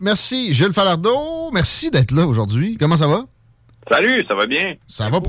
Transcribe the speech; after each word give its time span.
Merci, 0.00 0.52
Jules 0.52 0.72
Falardeau. 0.72 1.50
Merci 1.52 1.90
d'être 1.90 2.12
là 2.12 2.26
aujourd'hui. 2.26 2.76
Comment 2.78 2.96
ça 2.96 3.06
va? 3.06 3.24
Salut, 3.90 4.24
ça 4.28 4.34
va 4.34 4.46
bien? 4.46 4.74
Ça 4.86 5.08
va. 5.08 5.20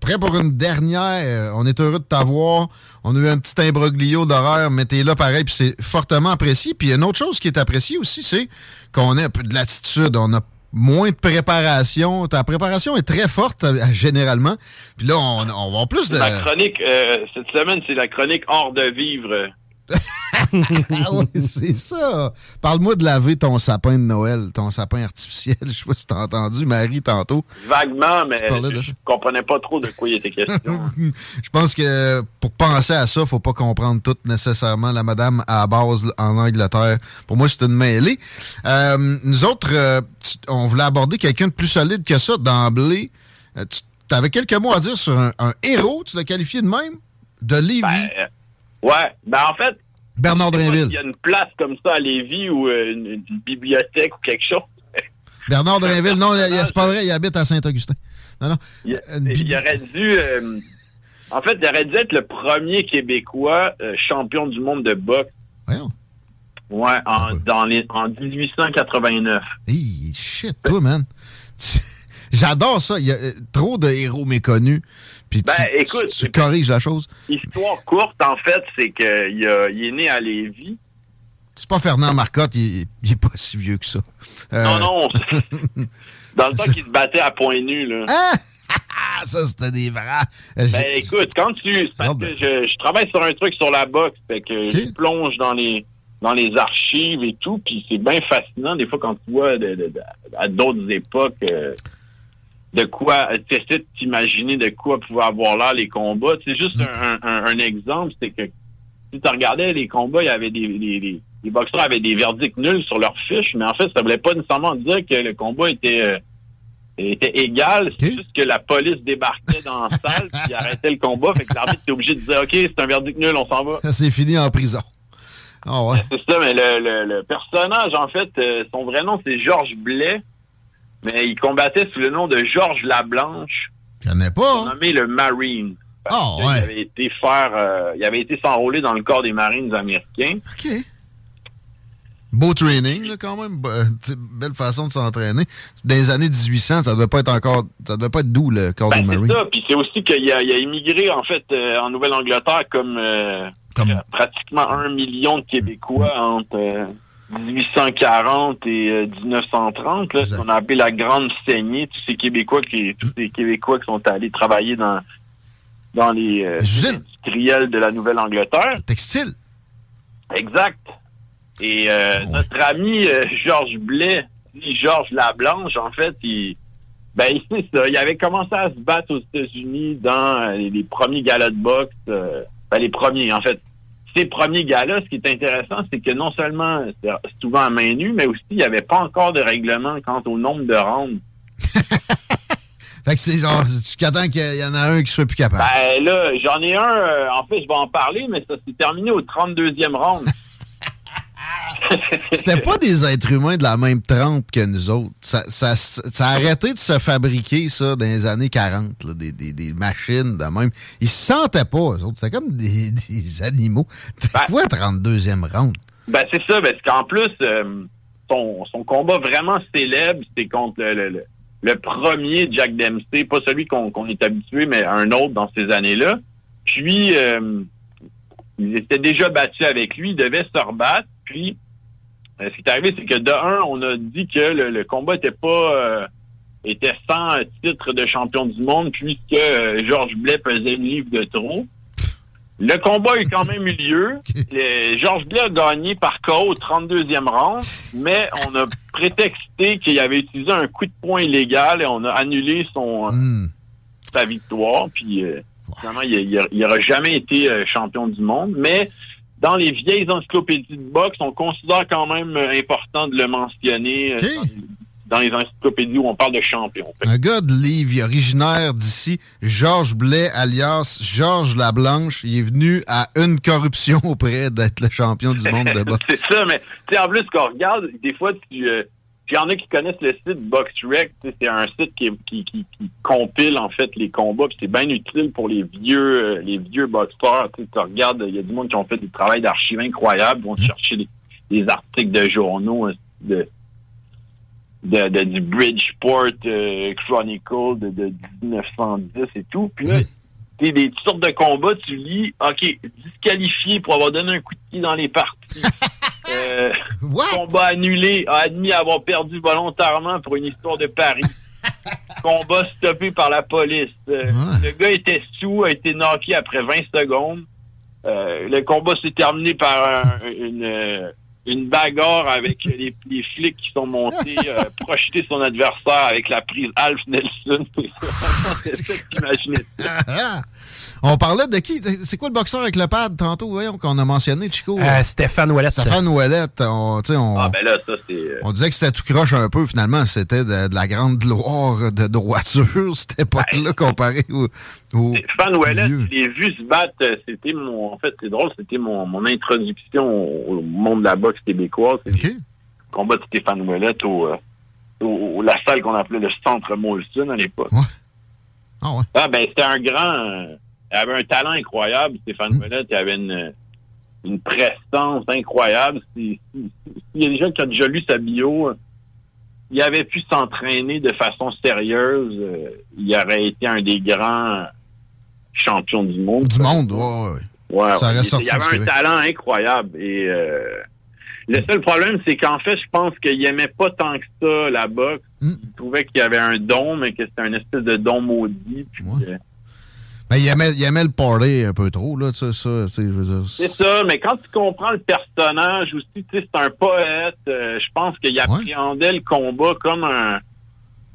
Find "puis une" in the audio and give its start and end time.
6.74-7.02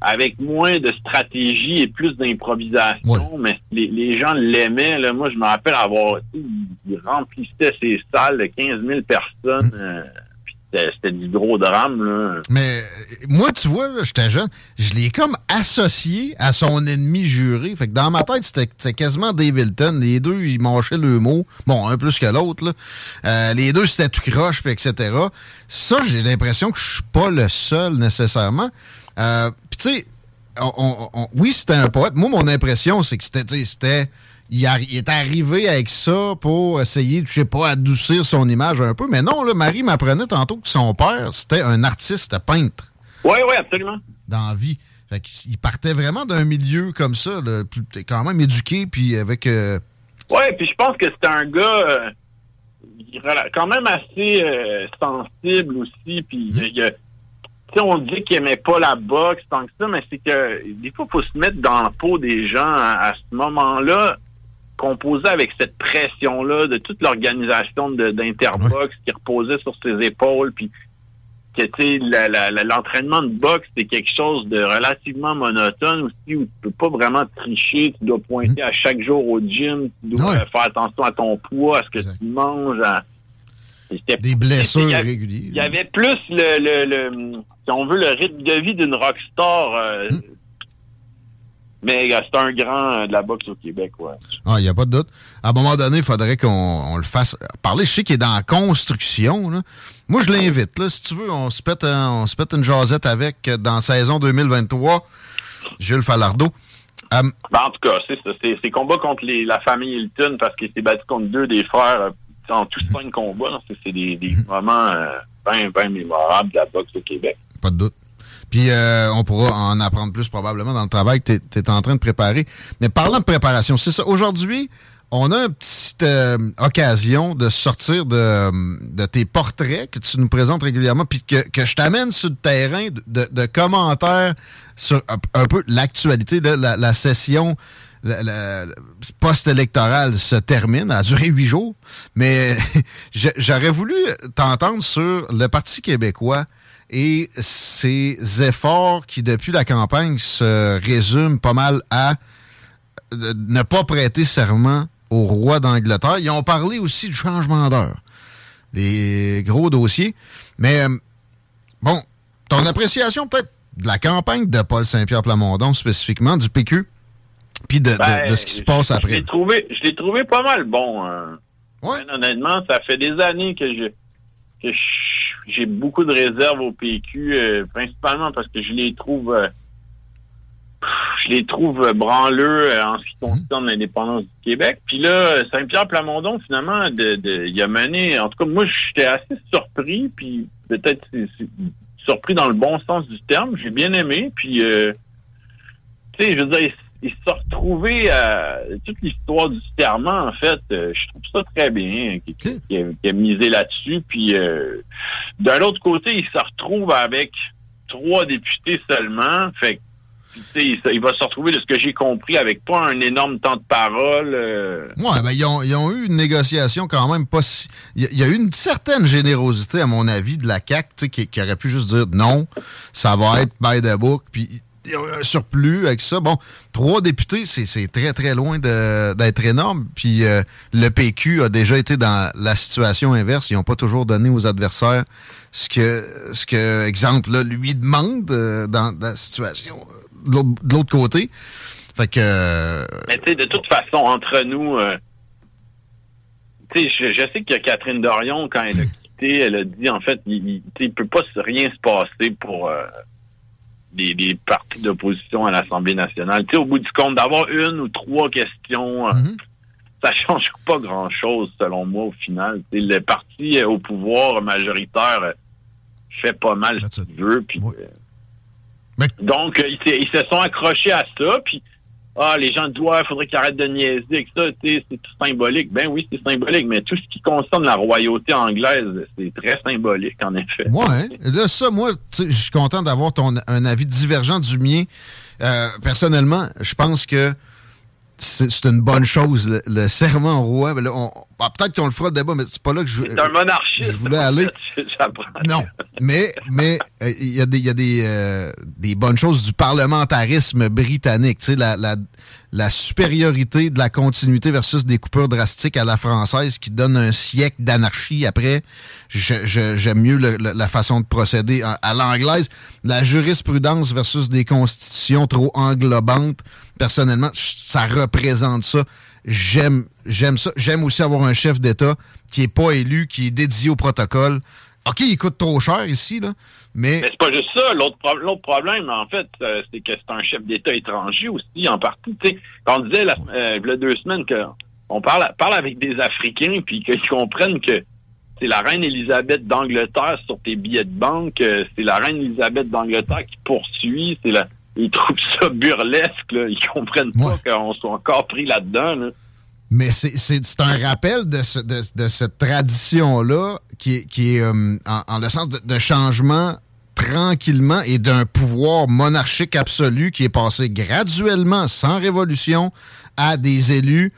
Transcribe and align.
avec 0.00 0.40
moins 0.40 0.78
de 0.78 0.90
stratégie 0.92 1.82
et 1.82 1.86
plus 1.86 2.16
d'improvisation, 2.16 3.36
mais 3.38 3.58
les, 3.70 4.16
gens 4.16 4.32
l'aimaient. 4.32 4.98
Là. 4.98 5.12
Moi, 5.12 5.28
je 5.30 5.36
me 5.36 5.44
rappelle 5.44 5.74
avoir... 5.74 6.20
Il 6.32 6.98
remplissait 7.04 7.74
ses 7.80 8.00
salles 8.12 8.38
de 8.38 8.46
15 8.46 8.82
000 8.82 9.00
personnes. 9.02 9.70
Hum. 9.74 9.80
Euh, 9.80 10.02
c'était 10.72 11.12
du 11.12 11.28
gros 11.28 11.58
drame. 11.58 12.04
Là. 12.04 12.42
Mais 12.48 12.84
moi, 13.28 13.50
tu 13.52 13.68
vois, 13.68 14.02
j'étais 14.02 14.30
jeune, 14.30 14.48
je 14.78 14.94
l'ai 14.94 15.10
comme 15.10 15.36
associé 15.48 16.34
à 16.38 16.52
son 16.52 16.86
ennemi 16.86 17.24
juré. 17.26 17.74
Fait 17.74 17.88
que 17.88 17.92
dans 17.92 18.10
ma 18.10 18.22
tête, 18.22 18.44
c'était 18.44 18.92
quasiment 18.92 19.32
Dave 19.32 19.58
Hilton. 19.58 19.98
Les 20.00 20.20
deux, 20.20 20.44
ils 20.44 20.60
mâchaient 20.60 20.96
le 20.96 21.18
mot. 21.18 21.46
Bon, 21.66 21.88
un 21.88 21.98
plus 21.98 22.18
que 22.18 22.26
l'autre. 22.26 22.74
Euh, 23.24 23.54
les 23.54 23.72
deux, 23.72 23.86
c'était 23.86 24.08
tout 24.08 24.22
croche, 24.30 24.64
etc. 24.66 25.12
Ça, 25.68 26.00
j'ai 26.06 26.22
l'impression 26.22 26.70
que 26.70 26.78
je 26.78 26.94
suis 26.94 27.02
pas 27.12 27.30
le 27.30 27.48
seul 27.48 27.94
nécessairement. 27.94 28.70
Euh, 29.18 29.50
Puis 29.70 29.78
tu 29.78 29.98
sais, 29.98 30.06
oui, 31.34 31.52
c'était 31.52 31.74
un 31.74 31.88
poète. 31.88 32.14
Moi, 32.14 32.28
mon 32.28 32.46
impression, 32.46 33.02
c'est 33.02 33.18
que 33.18 33.24
c'était... 33.24 34.10
il, 34.50 34.64
est 34.96 35.08
arrivé 35.08 35.68
avec 35.68 35.88
ça 35.88 36.34
pour 36.40 36.80
essayer, 36.80 37.22
je 37.24 37.32
sais 37.32 37.44
pas, 37.44 37.70
adoucir 37.70 38.26
son 38.26 38.48
image 38.48 38.80
un 38.80 38.94
peu. 38.94 39.06
Mais 39.08 39.22
non, 39.22 39.44
là, 39.44 39.54
Marie 39.54 39.82
m'apprenait 39.82 40.26
tantôt 40.26 40.56
que 40.56 40.68
son 40.68 40.92
père, 40.94 41.32
c'était 41.32 41.62
un 41.62 41.84
artiste 41.84 42.36
peintre. 42.44 42.92
Oui, 43.24 43.38
oui, 43.48 43.54
absolument. 43.56 43.98
Dans 44.28 44.48
la 44.48 44.54
vie. 44.54 44.78
Fait 45.08 45.22
il 45.46 45.58
partait 45.58 45.92
vraiment 45.92 46.24
d'un 46.24 46.44
milieu 46.44 46.92
comme 46.92 47.14
ça, 47.14 47.40
là, 47.44 47.62
quand 48.08 48.24
même 48.24 48.40
éduqué, 48.40 48.86
puis 48.86 49.16
avec... 49.16 49.46
Euh, 49.46 49.78
oui, 50.30 50.42
puis 50.56 50.66
je 50.68 50.74
pense 50.74 50.96
que 50.96 51.06
c'était 51.06 51.26
un 51.26 51.44
gars 51.46 51.80
euh, 51.90 52.10
quand 53.52 53.66
même 53.66 53.86
assez 53.86 54.42
euh, 54.42 54.86
sensible 55.00 55.78
aussi, 55.78 56.22
puis 56.22 56.50
il, 56.54 56.94
on 57.82 57.98
dit 57.98 58.22
qu'il 58.24 58.36
aimait 58.36 58.56
pas 58.56 58.78
la 58.78 58.94
boxe 58.94 59.42
tant 59.50 59.66
que 59.66 59.72
ça, 59.78 59.88
mais 59.88 60.02
c'est 60.10 60.18
que 60.18 60.62
des 60.74 60.90
fois, 60.92 61.06
il 61.08 61.12
faut 61.12 61.22
se 61.22 61.38
mettre 61.38 61.60
dans 61.60 61.82
la 61.82 61.90
peau 61.90 62.18
des 62.18 62.48
gens 62.48 62.72
à 62.72 63.12
ce 63.14 63.36
moment-là 63.36 64.16
composé 64.80 65.28
avec 65.28 65.50
cette 65.60 65.76
pression-là 65.76 66.66
de 66.66 66.78
toute 66.78 67.02
l'organisation 67.02 67.90
d'Interbox 67.90 68.96
qui 69.04 69.12
reposait 69.12 69.58
sur 69.58 69.74
ses 69.82 70.06
épaules, 70.06 70.52
puis 70.54 70.70
que 71.54 72.64
l'entraînement 72.64 73.20
de 73.20 73.28
boxe, 73.28 73.68
c'est 73.76 73.84
quelque 73.84 74.08
chose 74.16 74.48
de 74.48 74.62
relativement 74.62 75.34
monotone 75.34 76.04
aussi, 76.04 76.36
où 76.36 76.44
tu 76.44 76.50
peux 76.62 76.70
pas 76.70 76.88
vraiment 76.88 77.24
tricher, 77.36 77.94
tu 77.98 78.06
dois 78.06 78.20
pointer 78.20 78.62
à 78.62 78.72
chaque 78.72 79.02
jour 79.02 79.28
au 79.28 79.38
gym, 79.40 79.90
tu 80.02 80.14
dois 80.14 80.46
faire 80.46 80.62
attention 80.62 81.02
à 81.02 81.12
ton 81.12 81.36
poids, 81.36 81.80
à 81.80 81.82
ce 81.82 81.90
que 81.90 82.16
tu 82.18 82.24
manges, 82.24 82.80
des 84.20 84.34
blessures 84.34 84.88
régulières. 84.88 85.50
Il 85.50 85.56
y 85.56 85.60
avait 85.60 85.84
plus 85.84 86.16
le, 86.30 86.84
le, 86.86 87.42
si 87.64 87.70
on 87.70 87.84
veut, 87.84 87.98
le 87.98 88.18
rythme 88.18 88.42
de 88.42 88.62
vie 88.62 88.74
d'une 88.74 88.94
rockstar. 88.94 89.74
Euh, 89.74 90.08
hmm. 90.08 90.20
Mais 91.82 92.10
c'est 92.10 92.38
un 92.38 92.52
grand 92.52 92.92
euh, 92.92 93.06
de 93.06 93.12
la 93.12 93.22
boxe 93.22 93.48
au 93.48 93.54
Québec, 93.54 93.92
ouais. 93.98 94.12
Ah, 94.44 94.56
il 94.58 94.62
n'y 94.62 94.68
a 94.68 94.74
pas 94.74 94.84
de 94.84 94.90
doute. 94.90 95.08
À 95.42 95.50
un 95.50 95.52
moment 95.52 95.76
donné, 95.76 95.98
il 95.98 96.02
faudrait 96.02 96.36
qu'on 96.36 96.96
le 96.96 97.02
fasse 97.02 97.36
parler. 97.62 97.84
Je 97.84 97.90
sais 97.90 98.04
qu'il 98.04 98.14
est 98.14 98.18
dans 98.18 98.34
la 98.34 98.42
construction. 98.42 99.48
Là. 99.48 99.62
Moi, 100.08 100.22
je 100.22 100.30
l'invite. 100.30 100.78
Là, 100.78 100.90
si 100.90 101.02
tu 101.02 101.14
veux, 101.14 101.30
on 101.30 101.48
se 101.48 101.62
pète, 101.62 101.84
on 101.84 102.26
se 102.26 102.36
pète 102.36 102.52
une 102.52 102.64
jasette 102.64 103.06
avec 103.06 103.48
euh, 103.48 103.56
dans 103.56 103.80
saison 103.80 104.18
2023. 104.18 105.06
Jules 105.78 106.02
Falardeau. 106.02 106.48
Euh, 107.14 107.22
ben, 107.50 107.60
en 107.66 107.70
tout 107.70 107.80
cas, 107.82 107.98
c'est 108.06 108.18
ça. 108.22 108.30
C'est 108.42 108.70
combat 108.70 108.98
contre 108.98 109.24
les, 109.24 109.44
la 109.44 109.58
famille 109.60 110.02
Hilton 110.02 110.36
parce 110.38 110.54
qu'il 110.56 110.70
s'est 110.72 110.82
battu 110.82 111.04
contre 111.06 111.28
deux 111.28 111.46
des 111.46 111.64
frères 111.64 112.10
en 112.50 112.66
tous 112.66 112.84
cinq 112.92 113.10
combats. 113.10 113.60
C'est 113.84 113.92
des, 113.92 114.16
des 114.16 114.30
mm-hmm. 114.30 114.46
moments 114.46 114.90
bien, 115.50 115.70
bien 115.70 115.88
mémorables 115.88 116.50
de 116.50 116.56
la 116.56 116.66
boxe 116.66 116.90
au 116.94 117.00
Québec. 117.00 117.36
Pas 117.62 117.70
de 117.70 117.76
doute. 117.76 117.94
Puis 118.50 118.70
euh, 118.70 119.12
on 119.12 119.24
pourra 119.24 119.52
en 119.52 119.80
apprendre 119.80 120.12
plus 120.12 120.28
probablement 120.28 120.74
dans 120.74 120.82
le 120.82 120.88
travail 120.88 121.22
que 121.22 121.32
tu 121.32 121.58
es, 121.58 121.70
en 121.70 121.80
train 121.82 121.94
de 121.94 122.00
préparer. 122.00 122.46
Mais 122.80 122.88
parlant 122.88 123.20
de 123.20 123.24
préparation, 123.24 123.76
c'est 123.76 123.92
ça. 123.92 124.06
Aujourd'hui, 124.06 124.68
on 125.12 125.32
a 125.32 125.46
une 125.46 125.54
petite 125.54 126.02
euh, 126.02 126.38
occasion 126.58 127.34
de 127.34 127.48
sortir 127.48 128.06
de, 128.06 129.06
tes 129.06 129.24
portraits 129.24 129.90
que 129.90 129.98
tu 129.98 130.20
nous 130.20 130.28
présentes 130.28 130.62
régulièrement, 130.62 131.04
puis 131.04 131.22
que, 131.22 131.64
je 131.64 131.74
t'amène 131.74 132.12
sur 132.12 132.30
le 132.30 132.36
terrain 132.36 132.88
de, 133.06 133.46
commentaires 133.46 134.34
sur 134.76 135.02
un, 135.34 135.46
peu 135.46 135.62
l'actualité 135.66 136.40
de 136.40 136.50
la, 136.50 136.94
session 136.94 137.56
post-électorale 139.20 140.18
se 140.18 140.36
termine, 140.36 140.90
a 140.90 141.02
duré 141.02 141.26
huit 141.26 141.46
jours, 141.46 141.74
mais 142.14 142.56
j'aurais 143.12 143.70
voulu 143.70 143.94
t'entendre 144.34 144.82
sur 144.82 145.26
le 145.32 145.46
Parti 145.48 145.82
québécois 145.82 146.46
et 146.90 147.28
ses 147.32 148.42
efforts 148.42 149.06
qui, 149.06 149.22
depuis 149.22 149.52
la 149.52 149.64
campagne, 149.64 150.18
se 150.18 150.80
résument 150.84 151.38
pas 151.38 151.54
mal 151.54 151.82
à 151.90 152.14
euh, 153.12 153.32
ne 153.48 153.62
pas 153.62 153.84
prêter 153.84 154.24
serment 154.24 154.86
au 155.08 155.24
roi 155.24 155.60
d'Angleterre. 155.60 156.18
Ils 156.18 156.30
ont 156.30 156.42
parlé 156.42 156.78
aussi 156.78 157.08
du 157.08 157.14
changement 157.14 157.68
d'heure. 157.68 158.02
Des 158.72 159.42
gros 159.46 159.70
dossiers. 159.70 160.14
Mais, 160.58 160.82
euh, 160.82 160.88
bon, 161.80 162.00
ton 162.48 162.66
appréciation 162.66 163.28
peut-être 163.28 163.52
de 163.76 163.86
la 163.86 163.98
campagne 163.98 164.46
de 164.50 164.62
Paul 164.62 164.84
Saint-Pierre 164.84 165.22
Plamondon, 165.22 165.74
spécifiquement, 165.74 166.36
du 166.36 166.50
PQ, 166.50 166.88
puis 167.68 167.80
de, 167.80 167.96
ben, 167.96 168.34
ce 168.34 168.44
qui 168.44 168.54
se 168.54 168.62
passe 168.62 168.90
après. 168.90 169.10
Je 169.10 169.16
l'ai 169.16 169.24
trouvé, 169.24 169.66
trouvé 169.96 170.24
pas 170.24 170.42
mal 170.42 170.64
bon. 170.64 171.04
Hein. 171.04 171.38
honnêtement, 171.82 172.64
ça 172.68 172.80
fait 172.80 172.96
des 172.96 173.20
années 173.20 173.54
que 173.54 173.66
je 173.66 173.92
que 174.62 174.68
j'ai 175.46 175.66
beaucoup 175.66 176.04
de 176.04 176.12
réserves 176.12 176.60
au 176.60 176.72
PQ, 176.72 177.34
euh, 177.34 177.64
principalement 177.72 178.32
parce 178.32 178.48
que 178.48 178.62
je 178.62 178.72
les 178.72 178.94
trouve 178.94 179.34
euh, 179.34 179.48
je 181.18 181.28
les 181.28 181.44
trouve 181.44 181.92
branleux 181.92 182.70
euh, 182.72 182.84
en 182.84 182.98
ce 182.98 183.04
qui 183.04 183.16
mhm. 183.20 183.28
concerne 183.30 183.66
l'indépendance 183.66 184.22
du 184.22 184.50
Québec. 184.50 184.80
Puis 184.86 184.98
là, 184.98 185.42
Saint-Pierre 185.52 185.86
Plamondon, 185.86 186.38
finalement, 186.40 186.88
de, 186.90 187.46
il 187.46 187.62
a 187.62 187.66
mené, 187.66 188.18
en 188.18 188.28
tout 188.28 188.38
cas, 188.38 188.50
moi, 188.50 188.64
j'étais 188.66 189.06
assez 189.06 189.36
surpris, 189.52 190.08
puis 190.08 190.48
peut-être 190.68 191.06
surpris 191.98 192.34
dans 192.34 192.48
le 192.48 192.54
bon 192.54 192.78
sens 192.80 193.06
du 193.08 193.20
terme. 193.22 193.56
J'ai 193.56 193.70
bien 193.70 193.92
aimé, 193.92 194.32
puis, 194.34 194.64
euh, 194.64 194.92
tu 196.12 196.24
sais, 196.24 196.32
je 196.32 196.44
veux 196.44 196.50
dire, 196.50 196.72
il, 197.02 197.10
s'est 197.10 197.34
retrouvé 197.44 198.10
à 198.10 198.60
toute 198.84 198.96
l'histoire 199.02 199.48
du 199.48 199.60
serment, 199.78 200.28
en 200.28 200.32
fait. 200.32 200.60
Euh, 200.72 200.92
je 200.94 201.08
trouve 201.08 201.22
ça 201.32 201.42
très 201.54 201.70
bien, 201.70 202.18
qu'il 202.20 202.96
a, 203.04 203.12
misé 203.12 203.48
là-dessus. 203.48 204.02
Puis, 204.08 204.34
d'un 205.38 205.60
autre 205.60 205.80
côté, 205.80 206.14
il 206.14 206.26
se 206.26 206.38
retrouve 206.38 206.92
avec 206.92 207.32
trois 207.88 208.24
députés 208.26 208.80
seulement. 208.88 209.50
Fait 209.58 209.80
il 210.54 211.00
va 211.00 211.12
se 211.18 211.24
retrouver, 211.24 211.52
de 211.52 211.60
ce 211.60 211.66
que 211.66 211.78
j'ai 211.78 211.92
compris, 211.92 212.36
avec 212.36 212.64
pas 212.64 212.88
un 212.88 213.00
énorme 213.00 213.40
temps 213.40 213.56
de 213.56 213.62
parole. 213.66 214.32
Euh. 214.34 214.88
Oui, 214.96 215.16
ben, 215.22 215.32
ils, 215.32 215.44
ont, 215.44 215.90
eu 215.90 216.06
une 216.06 216.16
négociation 216.16 216.86
quand 216.86 217.10
même 217.12 217.26
pas 217.26 217.42
si... 217.42 217.68
Il 217.96 218.06
y, 218.12 218.22
a 218.22 218.28
eu 218.28 218.34
une 218.34 218.52
certaine 218.52 219.06
générosité, 219.06 219.80
à 219.80 219.86
mon 219.86 220.06
avis, 220.06 220.38
de 220.38 220.46
la 220.46 220.60
CAQ, 220.66 221.08
qui, 221.08 221.26
qui 221.26 221.42
aurait 221.42 221.56
pu 221.56 221.68
juste 221.68 221.88
dire 221.88 222.06
non, 222.12 222.46
ça 222.92 223.16
va 223.16 223.42
être 223.42 223.52
by 223.60 223.80
the 223.80 223.98
book, 223.98 224.24
puis 224.30 224.62
un 224.86 225.22
surplus 225.22 225.86
avec 225.86 226.00
ça. 226.00 226.20
Bon, 226.20 226.36
trois 226.72 227.00
députés, 227.00 227.44
c'est 227.46 227.88
très, 227.88 228.12
très 228.12 228.34
loin 228.34 228.58
d'être 228.58 229.44
énorme. 229.44 229.86
Puis 229.94 230.24
euh, 230.24 230.42
le 230.72 230.88
PQ 230.88 231.42
a 231.42 231.48
déjà 231.48 231.78
été 231.78 231.96
dans 231.96 232.30
la 232.34 232.56
situation 232.56 233.12
inverse. 233.12 233.50
Ils 233.50 233.54
n'ont 233.54 233.62
pas 233.62 233.76
toujours 233.76 234.06
donné 234.06 234.30
aux 234.30 234.46
adversaires 234.46 235.04
ce 235.52 235.68
que, 235.68 236.04
ce 236.32 236.46
que 236.46 236.86
exemple, 236.86 237.30
là, 237.30 237.42
lui 237.42 237.74
demande 237.74 238.30
euh, 238.30 238.66
dans 238.66 238.96
la 239.00 239.16
situation 239.16 239.76
de 240.26 240.74
l'autre 240.74 240.90
côté. 240.90 241.30
Fait 241.96 242.08
que. 242.08 242.20
Euh, 242.20 242.84
Mais 243.08 243.18
tu 243.18 243.30
sais, 243.30 243.36
de 243.36 243.44
toute 243.44 243.66
façon, 243.66 243.96
entre 243.96 244.42
nous, 244.42 244.76
euh, 244.76 244.96
tu 246.74 246.82
sais, 246.82 247.12
je, 247.12 247.26
sais 247.32 247.42
que 247.42 247.56
Catherine 247.58 248.00
Dorion, 248.00 248.48
quand 248.48 248.62
elle 248.62 248.80
a 248.80 248.84
quitté, 248.84 249.40
elle 249.40 249.56
a 249.56 249.64
dit 249.64 249.88
en 249.88 250.00
fait, 250.00 250.20
il, 250.26 250.62
ne 250.80 250.88
peut 250.88 251.06
pas 251.06 251.22
rien 251.36 251.70
se 251.70 251.80
passer 251.80 252.30
pour 252.38 252.70
euh, 253.98 254.14
des, 254.14 254.38
partis 254.46 254.82
d'opposition 254.82 255.46
à 255.46 255.50
l'Assemblée 255.50 255.94
nationale. 255.94 256.44
Tu 256.46 256.56
sais, 256.56 256.62
au 256.62 256.64
bout 256.64 256.78
du 256.78 256.90
compte, 256.92 257.14
d'avoir 257.16 257.48
une 257.48 257.80
ou 257.80 257.88
trois 257.88 258.28
questions. 258.30 259.08
Mm-hmm. 259.08 259.36
Ça 260.02 260.12
change 260.12 260.50
pas 260.66 260.78
grand-chose, 260.78 261.52
selon 261.58 261.86
moi, 261.86 262.04
au 262.04 262.12
final. 262.12 262.62
le 262.72 262.98
parti 263.00 263.62
au 263.62 263.78
pouvoir 263.78 264.40
majoritaire 264.42 265.34
fait 266.10 266.32
pas 266.32 266.54
mal 266.54 266.80
ce 266.90 267.02
qu'il 267.02 267.14
veut. 267.14 267.42
Puis, 267.42 267.60
donc, 269.20 269.58
euh, 269.58 269.68
ils, 269.86 270.08
se 270.12 270.26
sont 270.28 270.40
accrochés 270.40 270.92
à 270.92 271.04
ça, 271.16 271.38
puis 271.44 271.62
ah, 272.16 272.36
les 272.38 272.52
gens 272.52 272.68
disent, 272.68 272.82
faudrait 273.08 273.26
qu'ils 273.26 273.38
arrêtent 273.38 273.56
de 273.56 273.66
niaiser 273.66 274.04
avec 274.10 274.28
ça, 274.36 274.42
c'est 274.62 274.84
tout 274.90 275.24
symbolique. 275.24 275.72
Ben 275.72 275.86
oui, 275.88 276.08
c'est 276.10 276.20
symbolique, 276.22 276.66
mais 276.66 276.80
tout 276.82 276.96
ce 276.96 277.08
qui 277.08 277.20
concerne 277.20 277.64
la 277.64 277.76
royauté 277.76 278.34
anglaise, 278.34 279.06
c'est 279.16 279.32
très 279.34 279.60
symbolique, 279.66 280.16
en 280.24 280.34
effet. 280.34 280.68
Ouais, 280.68 281.08
là, 281.22 281.46
ça, 281.46 281.70
moi, 281.70 281.92
je 282.18 282.30
suis 282.30 282.50
content 282.50 282.82
d'avoir 282.82 283.12
ton 283.12 283.34
un 283.46 283.64
avis 283.64 283.86
divergent 283.86 284.40
du 284.40 284.58
mien. 284.58 284.82
Euh, 285.42 285.68
personnellement, 285.82 286.48
je 286.60 286.74
pense 286.74 287.06
que 287.06 287.32
c'est 288.20 288.64
une 288.64 288.80
bonne 288.80 289.04
chose. 289.04 289.60
Le, 289.66 289.88
serment 289.88 290.42
au 290.42 290.44
roi, 290.44 290.74
ben 290.74 290.86
ah, 290.86 291.50
peut-être 291.56 291.74
qu'on 291.74 291.86
le 291.86 291.92
fera 291.92 292.08
le 292.10 292.14
débat, 292.14 292.34
mais 292.34 292.44
c'est 292.46 292.62
pas 292.62 292.72
là 292.72 292.82
que 292.82 292.88
je, 292.88 293.02
un 293.02 293.28
monarchiste, 293.28 293.92
je 293.92 293.96
voulais 293.96 294.18
aller. 294.18 294.46
non, 295.46 295.64
mais 296.00 296.32
mais 296.50 296.78
euh, 297.02 297.12
il 297.20 297.34
y 297.34 297.40
a 297.40 297.46
des 297.46 297.58
y 297.58 297.68
a 297.70 297.74
des, 297.74 298.02
euh, 298.04 298.52
des 298.76 298.94
bonnes 298.94 299.16
choses 299.16 299.44
du 299.44 299.52
parlementarisme 299.52 300.68
britannique. 300.68 301.38
Tu 301.38 301.46
sais, 301.46 301.56
la, 301.56 301.76
la, 301.76 301.96
la 302.52 302.68
supériorité 302.68 303.70
de 303.70 303.78
la 303.78 303.90
continuité 303.90 304.50
versus 304.50 304.84
des 304.84 304.98
coupures 304.98 305.28
drastiques 305.28 305.76
à 305.76 305.84
la 305.84 305.96
française 305.96 306.58
qui 306.58 306.70
donne 306.70 306.96
un 306.96 307.12
siècle 307.12 307.56
d'anarchie. 307.60 308.26
Après, 308.26 308.62
j'aime 309.08 310.00
mieux 310.00 310.16
la 310.16 310.68
façon 310.68 311.00
de 311.00 311.06
procéder 311.06 311.62
à 311.62 311.94
l'anglaise. 311.94 312.48
La 312.82 313.04
jurisprudence 313.04 313.92
versus 313.92 314.28
des 314.28 314.44
constitutions 314.44 315.26
trop 315.26 315.50
englobantes 315.54 316.40
personnellement, 316.80 317.30
ça 317.34 317.86
représente 317.86 318.64
ça. 318.64 318.84
J'aime, 319.26 319.84
j'aime 320.06 320.38
ça. 320.38 320.50
J'aime 320.56 320.82
aussi 320.82 321.02
avoir 321.02 321.24
un 321.24 321.34
chef 321.34 321.60
d'État 321.60 321.94
qui 322.30 322.42
est 322.42 322.48
pas 322.48 322.70
élu, 322.70 323.06
qui 323.06 323.26
est 323.26 323.30
dédié 323.30 323.68
au 323.68 323.76
protocole. 323.76 324.40
OK, 324.88 325.00
il 325.00 325.18
coûte 325.18 325.36
trop 325.36 325.60
cher 325.60 325.84
ici, 325.86 326.20
là, 326.20 326.32
mais... 326.74 327.00
Mais 327.00 327.08
c'est 327.10 327.18
pas 327.18 327.32
juste 327.32 327.48
ça. 327.54 327.74
L'autre, 327.74 327.98
problème, 328.42 328.88
en 328.90 329.06
fait, 329.06 329.26
euh, 329.42 329.62
c'est 329.72 329.80
que 329.80 329.92
c'est 329.92 330.12
un 330.12 330.22
chef 330.22 330.42
d'État 330.44 330.72
étranger 330.72 331.28
aussi, 331.28 331.68
en 331.68 331.78
partie. 331.78 332.16
quand 332.64 332.80
on 332.80 332.84
disait, 332.84 333.06
euh, 333.06 333.58
il 333.62 333.68
y 333.68 333.70
a 333.70 333.76
deux 333.76 333.96
semaines, 333.96 334.24
qu'on 334.26 335.00
parle, 335.00 335.32
parle 335.38 335.54
avec 335.54 335.78
des 335.78 335.98
Africains, 336.00 336.60
puis 336.64 336.82
qu'ils 336.82 337.08
comprennent 337.08 337.60
que 337.60 337.82
c'est 338.40 338.46
la 338.46 338.60
reine 338.60 338.84
Elisabeth 338.84 339.46
d'Angleterre 339.46 340.18
sur 340.24 340.38
tes 340.40 340.56
billets 340.56 340.84
de 340.84 340.90
banque, 340.90 341.40
euh, 341.40 341.64
c'est 341.76 341.82
la 341.82 341.96
reine 341.96 342.16
Elisabeth 342.16 342.70
d'Angleterre 342.70 343.26
qui 343.26 343.36
poursuit, 343.44 344.18
c'est 344.22 344.30
la 344.30 344.46
ils 344.76 344.90
trouvent 344.90 345.18
ça 345.40 345.48
burlesque. 345.48 346.32
Là. 346.32 346.48
Ils 346.48 346.68
comprennent 346.68 347.12
pas 347.12 347.38
qu'on 347.44 347.74
soit 347.74 347.90
encore 347.90 348.26
pris 348.26 348.46
là-dedans. 348.46 349.10
Mais 349.70 349.92
c'est 349.92 350.60
un 350.60 350.78
rappel 350.78 351.26
de, 351.26 351.42
de, 351.94 352.08
cette 352.08 352.38
tradition-là 352.38 353.58
qui, 353.78 354.04
qui 354.06 354.36
est 354.36 354.40
euh, 354.40 354.76
en, 354.84 355.18
le 355.20 355.28
sens 355.28 355.48
de, 355.48 355.78
changement 355.78 356.58
tranquillement 356.96 357.80
et 357.82 357.98
d'un 357.98 358.26
pouvoir 358.26 358.88
monarchique 358.88 359.54
absolu 359.54 360.10
qui 360.10 360.24
est 360.24 360.28
passé 360.28 360.68
graduellement, 360.68 361.68
sans 361.68 362.00
révolution, 362.00 362.72
à 363.16 363.36
des 363.36 363.70
élus 363.70 364.12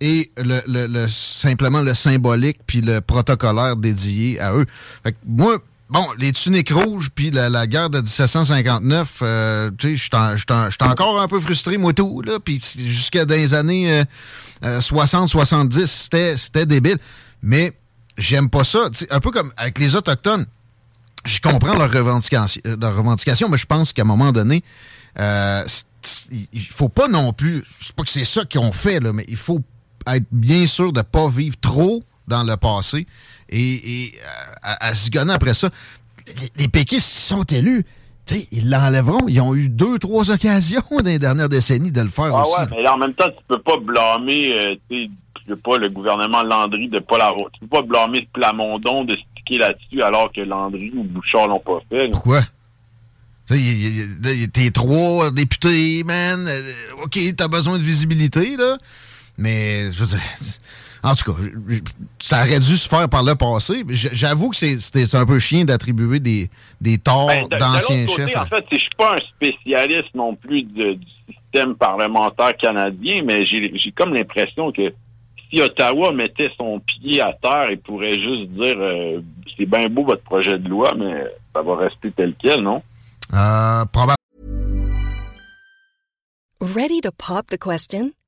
et 0.00 0.30
le, 0.36 0.60
le, 0.66 1.08
simplement 1.08 1.80
le 1.80 1.94
symbolique 1.94 2.58
puis 2.66 2.82
le 2.82 3.00
protocolaire 3.00 3.76
dédié 3.76 4.38
à 4.40 4.52
eux. 4.54 4.66
Fait 5.02 5.12
que 5.12 5.18
moi, 5.26 5.58
Bon, 5.90 6.06
les 6.18 6.34
tuniques 6.34 6.70
rouges, 6.70 7.08
puis 7.14 7.30
la, 7.30 7.66
guerre 7.66 7.88
de 7.88 7.98
1759, 7.98 9.18
euh, 9.22 9.70
tu 9.78 9.96
sais, 9.96 10.10
j'étais 10.36 10.84
encore 10.84 11.18
un 11.18 11.28
peu 11.28 11.40
frustré, 11.40 11.78
moi, 11.78 11.94
tout, 11.94 12.20
là, 12.20 12.38
puis 12.38 12.60
jusqu'à 12.76 13.24
des 13.24 13.54
années 13.54 14.04
60-70, 14.62 15.78
euh, 15.78 16.18
euh, 16.18 16.36
c'était 16.36 16.66
débile. 16.66 16.98
Mais 17.42 17.72
j'aime 18.18 18.50
pas 18.50 18.64
ça. 18.64 18.90
un 19.10 19.20
peu 19.20 19.30
comme 19.30 19.50
avec 19.56 19.78
les 19.78 19.96
Autochtones, 19.96 20.44
je 21.24 21.40
comprends 21.40 21.74
leur 21.74 21.90
revendication, 21.90 22.60
leur 22.64 22.96
revendication 22.96 23.48
mais 23.48 23.58
je 23.58 23.66
pense 23.66 23.92
qu'à 23.92 24.02
un 24.02 24.04
moment 24.04 24.32
donné, 24.32 24.62
il 25.18 26.66
faut 26.70 26.90
pas 26.90 27.08
non 27.08 27.32
plus, 27.32 27.64
c'est 27.80 27.94
pas 27.94 28.02
que 28.02 28.10
c'est 28.10 28.24
ça 28.24 28.44
qu'ils 28.44 28.60
ont 28.60 28.72
fait, 28.72 29.00
là, 29.00 29.14
mais 29.14 29.24
il 29.26 29.36
faut 29.36 29.62
être 30.06 30.26
bien 30.32 30.66
sûr 30.66 30.92
de 30.92 31.00
pas 31.00 31.28
vivre 31.28 31.56
trop 31.60 32.02
dans 32.28 32.44
le 32.44 32.56
passé 32.56 33.06
et, 33.48 34.12
euh, 34.14 34.54
à, 34.62 34.88
à, 34.88 35.34
après 35.34 35.54
ça. 35.54 35.70
Les, 36.56 36.68
péquistes 36.68 37.08
sont 37.08 37.44
élus. 37.44 37.84
ils 38.52 38.68
l'enlèveront. 38.68 39.26
Ils 39.28 39.40
ont 39.40 39.54
eu 39.54 39.68
deux, 39.68 39.98
trois 39.98 40.30
occasions 40.30 40.82
dans 40.90 41.04
les 41.04 41.18
dernières 41.18 41.48
décennies 41.48 41.92
de 41.92 42.02
le 42.02 42.10
faire 42.10 42.34
ah 42.34 42.42
aussi. 42.42 42.60
Ouais, 42.60 42.82
mais 42.82 42.88
en 42.88 42.98
même 42.98 43.14
temps, 43.14 43.28
tu 43.28 43.42
peux 43.48 43.60
pas 43.60 43.78
blâmer 43.78 44.52
euh, 44.54 45.08
sais 45.48 45.56
pas 45.56 45.78
le 45.78 45.88
gouvernement 45.88 46.42
Landry 46.42 46.88
de 46.88 46.98
pas 46.98 47.18
la 47.18 47.32
Tu 47.52 47.60
peux 47.60 47.66
pas 47.66 47.82
blâmer 47.82 48.28
Plamondon 48.32 49.04
de 49.04 49.14
sticker 49.14 49.58
là-dessus 49.58 50.02
alors 50.02 50.32
que 50.32 50.40
Landry 50.40 50.92
ou 50.94 51.04
Bouchard 51.04 51.48
l'ont 51.48 51.60
pas 51.60 51.80
fait. 51.88 52.10
Pourquoi? 52.10 52.42
T'es 53.46 54.70
trois 54.72 55.30
députés, 55.30 56.04
man. 56.04 56.46
Euh, 56.46 56.72
OK, 57.04 57.18
t'as 57.36 57.48
besoin 57.48 57.78
de 57.78 57.82
visibilité, 57.82 58.56
là. 58.58 58.76
Mais, 59.38 59.90
je 59.90 60.00
veux 60.00 60.06
dire, 60.06 60.20
en 61.02 61.14
tout 61.14 61.32
cas, 61.32 61.38
ça 62.18 62.42
aurait 62.42 62.60
dû 62.60 62.76
se 62.76 62.88
faire 62.88 63.08
par 63.08 63.22
le 63.22 63.34
passé. 63.34 63.84
J'avoue 63.88 64.50
que 64.50 64.56
c'était 64.56 65.14
un 65.14 65.26
peu 65.26 65.38
chiant 65.38 65.64
d'attribuer 65.64 66.20
des, 66.20 66.50
des 66.80 66.98
torts 66.98 67.28
ben, 67.28 67.58
d'anciens 67.58 68.06
chefs. 68.06 68.36
En 68.36 68.44
fait, 68.46 68.64
je 68.72 68.78
suis 68.78 68.90
pas 68.96 69.14
un 69.14 69.26
spécialiste 69.36 70.14
non 70.14 70.34
plus 70.34 70.62
du 70.62 70.98
système 71.28 71.74
parlementaire 71.74 72.56
canadien, 72.56 73.22
mais 73.24 73.44
j'ai 73.44 73.92
comme 73.94 74.14
l'impression 74.14 74.72
que 74.72 74.92
si 75.50 75.62
Ottawa 75.62 76.12
mettait 76.12 76.50
son 76.56 76.80
pied 76.80 77.20
à 77.20 77.32
terre, 77.32 77.70
il 77.70 77.78
pourrait 77.78 78.14
juste 78.14 78.50
dire 78.50 78.76
euh, 78.78 79.20
c'est 79.56 79.66
bien 79.66 79.88
beau 79.88 80.04
votre 80.04 80.22
projet 80.22 80.58
de 80.58 80.68
loi, 80.68 80.92
mais 80.96 81.24
ça 81.54 81.62
va 81.62 81.76
rester 81.76 82.10
tel 82.12 82.34
quel, 82.38 82.62
non? 82.62 82.82
Euh, 83.32 83.84
probablement. 83.86 84.14
Ready 86.60 87.00
to 87.02 87.12
pop 87.12 87.46
the 87.46 87.56
question? 87.56 88.12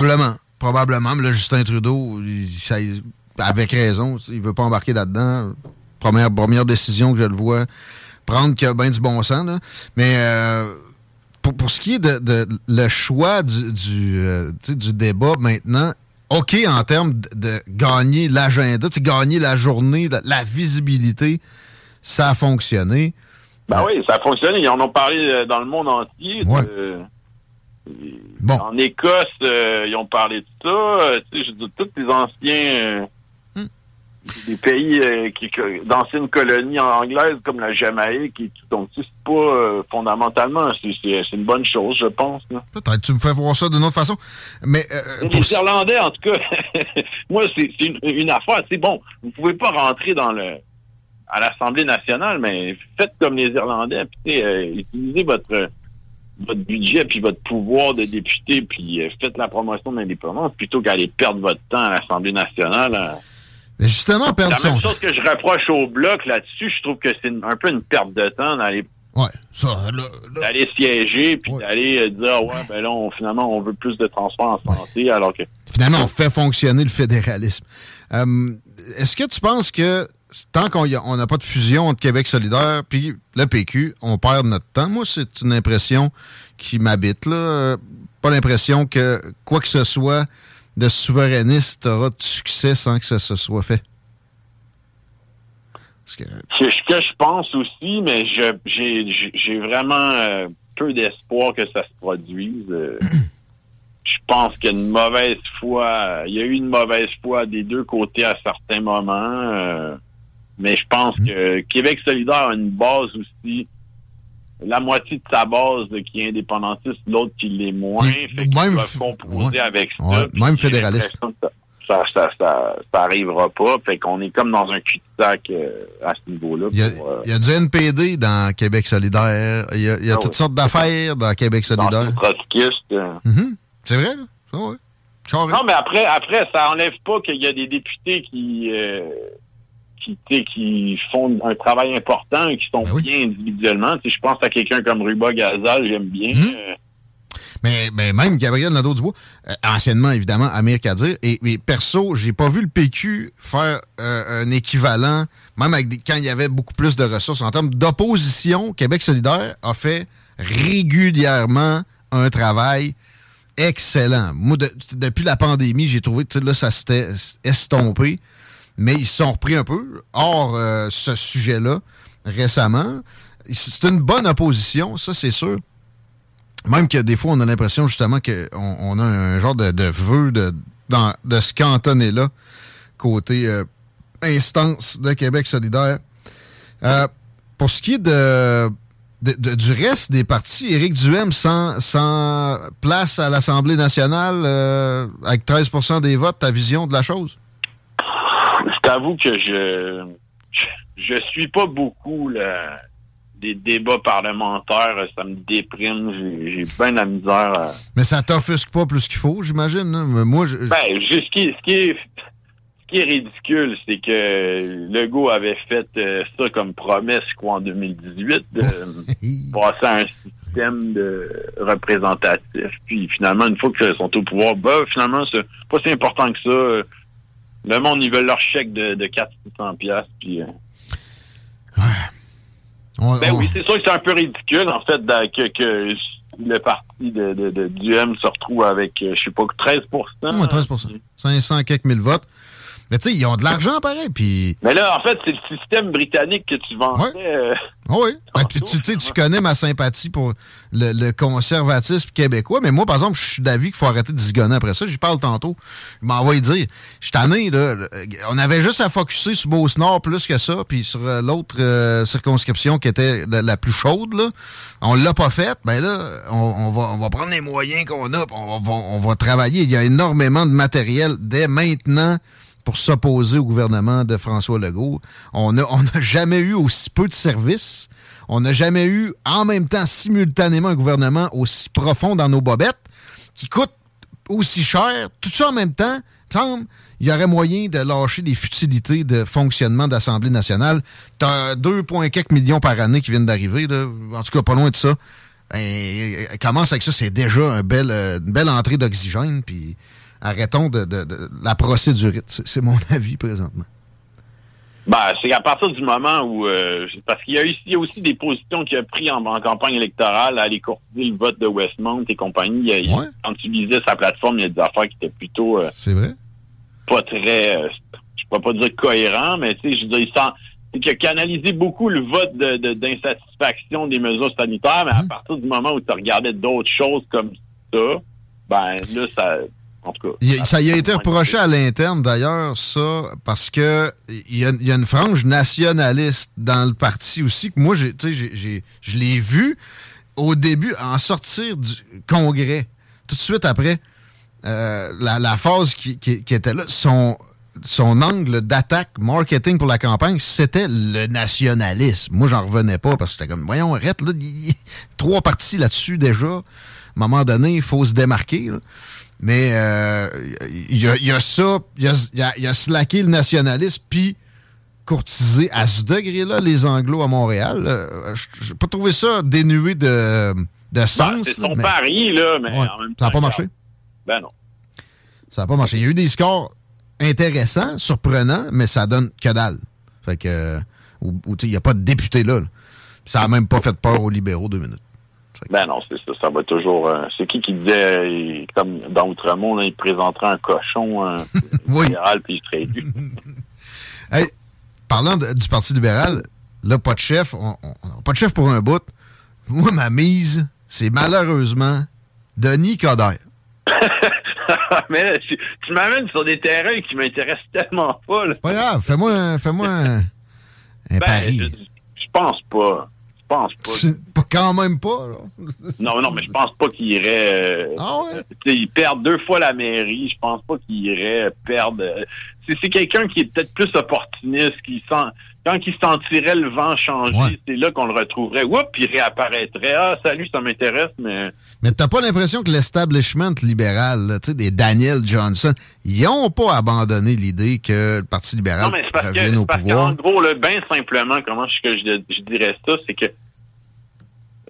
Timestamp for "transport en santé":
74.06-75.10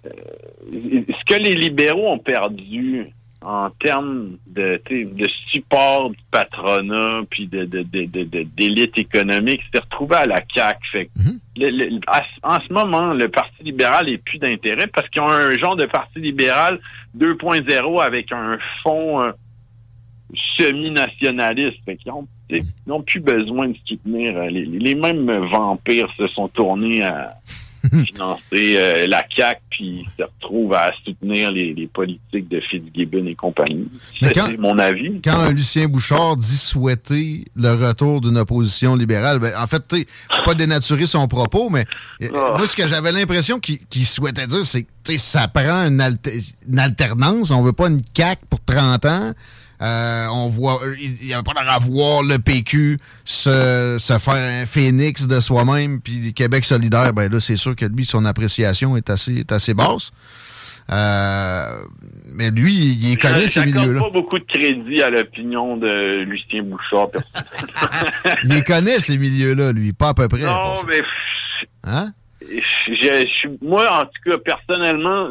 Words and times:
ce 0.02 1.24
que 1.24 1.42
les 1.42 1.54
libéraux 1.54 2.08
ont 2.08 2.18
perdu 2.18 3.12
en 3.42 3.70
termes 3.70 4.36
de, 4.46 4.80
de 4.90 5.26
support 5.50 6.10
du 6.10 6.18
patronat 6.30 7.22
puis 7.30 7.46
de, 7.46 7.64
d'élite 7.64 8.98
économique, 8.98 9.62
s'est 9.72 9.80
retrouvé 9.80 10.16
à 10.16 10.26
la 10.26 10.42
CAQ. 10.54 10.78
Fait 10.92 11.10
mhm. 11.16 12.00
en 12.42 12.60
ce 12.60 12.72
moment, 12.72 13.14
le 13.14 13.28
Parti 13.28 13.62
libéral 13.62 14.06
n'est 14.06 14.18
plus 14.18 14.38
d'intérêt 14.38 14.86
parce 14.88 15.08
qu'ils 15.08 15.22
ont 15.22 15.30
un 15.30 15.50
genre 15.52 15.76
de 15.76 15.86
Parti 15.86 16.18
libéral 16.18 16.80
2.0 17.16 18.02
avec 18.02 18.30
un 18.32 18.58
fond 18.82 19.22
euh, 19.22 19.32
semi-nationaliste. 20.58 21.78
Fait 21.86 21.96
qu'ils 21.96 22.12
n'ont 22.86 23.02
plus 23.02 23.20
besoin 23.20 23.68
de 23.68 23.76
soutenir. 23.86 24.36
Euh, 24.36 24.46
les, 24.48 24.66
les 24.66 24.94
mêmes 24.94 25.32
vampires 25.50 26.12
se 26.18 26.26
sont 26.28 26.48
tournés 26.48 27.02
à 27.02 27.36
financer 27.90 28.76
euh, 28.76 29.06
la 29.06 29.24
CAQ 29.36 29.60
puis 29.70 30.06
se 30.18 30.24
retrouve 30.24 30.74
à 30.74 30.90
soutenir 31.04 31.50
les, 31.50 31.88
politiques 31.92 32.48
de 32.48 32.60
Fitzgibbon 32.60 33.26
et 33.26 33.34
compagnie. 33.34 33.88
C'est 34.20 34.58
mon 34.60 34.78
avis. 34.78 35.20
Quand 35.22 35.38
un 35.38 35.52
Lucien 35.52 35.88
Bouchard 35.88 36.36
dit 36.36 36.56
souhaiter 36.56 37.44
le 37.56 37.72
retour 37.72 38.20
d'une 38.20 38.36
opposition 38.36 38.94
libérale, 38.94 39.38
ben, 39.38 39.52
en 39.58 39.66
fait, 39.66 39.82
tu 39.88 40.06
pas 40.44 40.54
dénaturer 40.54 41.06
son 41.06 41.26
propos, 41.28 41.70
mais 41.70 41.86
euh, 42.22 42.28
ah. 42.34 42.54
moi, 42.58 42.66
ce 42.66 42.76
que 42.76 42.86
j'avais 42.86 43.12
l'impression 43.12 43.58
qu'il 43.58 44.06
souhaitait 44.06 44.46
dire, 44.46 44.64
c'est 44.64 44.82
que 44.82 45.18
ça 45.18 45.48
prend 45.48 45.86
une, 45.86 46.00
alternance. 46.78 47.50
On 47.50 47.62
veut 47.62 47.72
pas 47.72 47.88
une 47.88 48.02
CAQ 48.14 48.42
pour 48.48 48.60
30 48.64 49.04
ans. 49.06 49.32
Euh, 49.82 50.26
on 50.32 50.48
voit, 50.48 50.80
il 51.00 51.26
n'y 51.26 51.32
a 51.32 51.42
pas 51.42 51.52
à 51.56 51.78
voir 51.78 52.22
le 52.22 52.38
PQ 52.38 52.98
se, 53.24 53.96
se, 53.98 54.18
faire 54.18 54.34
un 54.34 54.66
phénix 54.66 55.26
de 55.26 55.40
soi-même, 55.40 56.00
puis 56.02 56.34
Québec 56.34 56.66
solidaire, 56.66 57.14
ben 57.14 57.32
là, 57.32 57.40
c'est 57.40 57.56
sûr 57.56 57.74
que 57.74 57.86
lui, 57.86 58.04
son 58.04 58.26
appréciation 58.26 58.96
est 58.98 59.08
assez, 59.08 59.38
est 59.38 59.52
assez 59.52 59.72
basse. 59.72 60.10
Euh, 60.92 61.62
mais 62.26 62.50
lui, 62.50 62.72
il, 62.72 63.16
connaît 63.18 63.48
ces 63.48 63.64
milieux-là. 63.64 64.00
pas 64.00 64.10
beaucoup 64.10 64.38
de 64.38 64.44
crédit 64.44 65.02
à 65.02 65.10
l'opinion 65.10 65.76
de 65.76 66.24
Lucien 66.24 66.62
Bouchard. 66.62 67.08
il 68.44 68.64
connaît 68.64 68.98
ces 68.98 69.16
milieux-là, 69.16 69.72
lui, 69.72 69.92
pas 69.92 70.08
à 70.08 70.14
peu 70.14 70.28
près. 70.28 70.40
Non, 70.40 70.82
mais... 70.86 71.02
Hein? 71.84 72.12
moi, 73.62 74.02
en 74.02 74.04
tout 74.04 74.30
cas, 74.30 74.38
personnellement, 74.38 75.28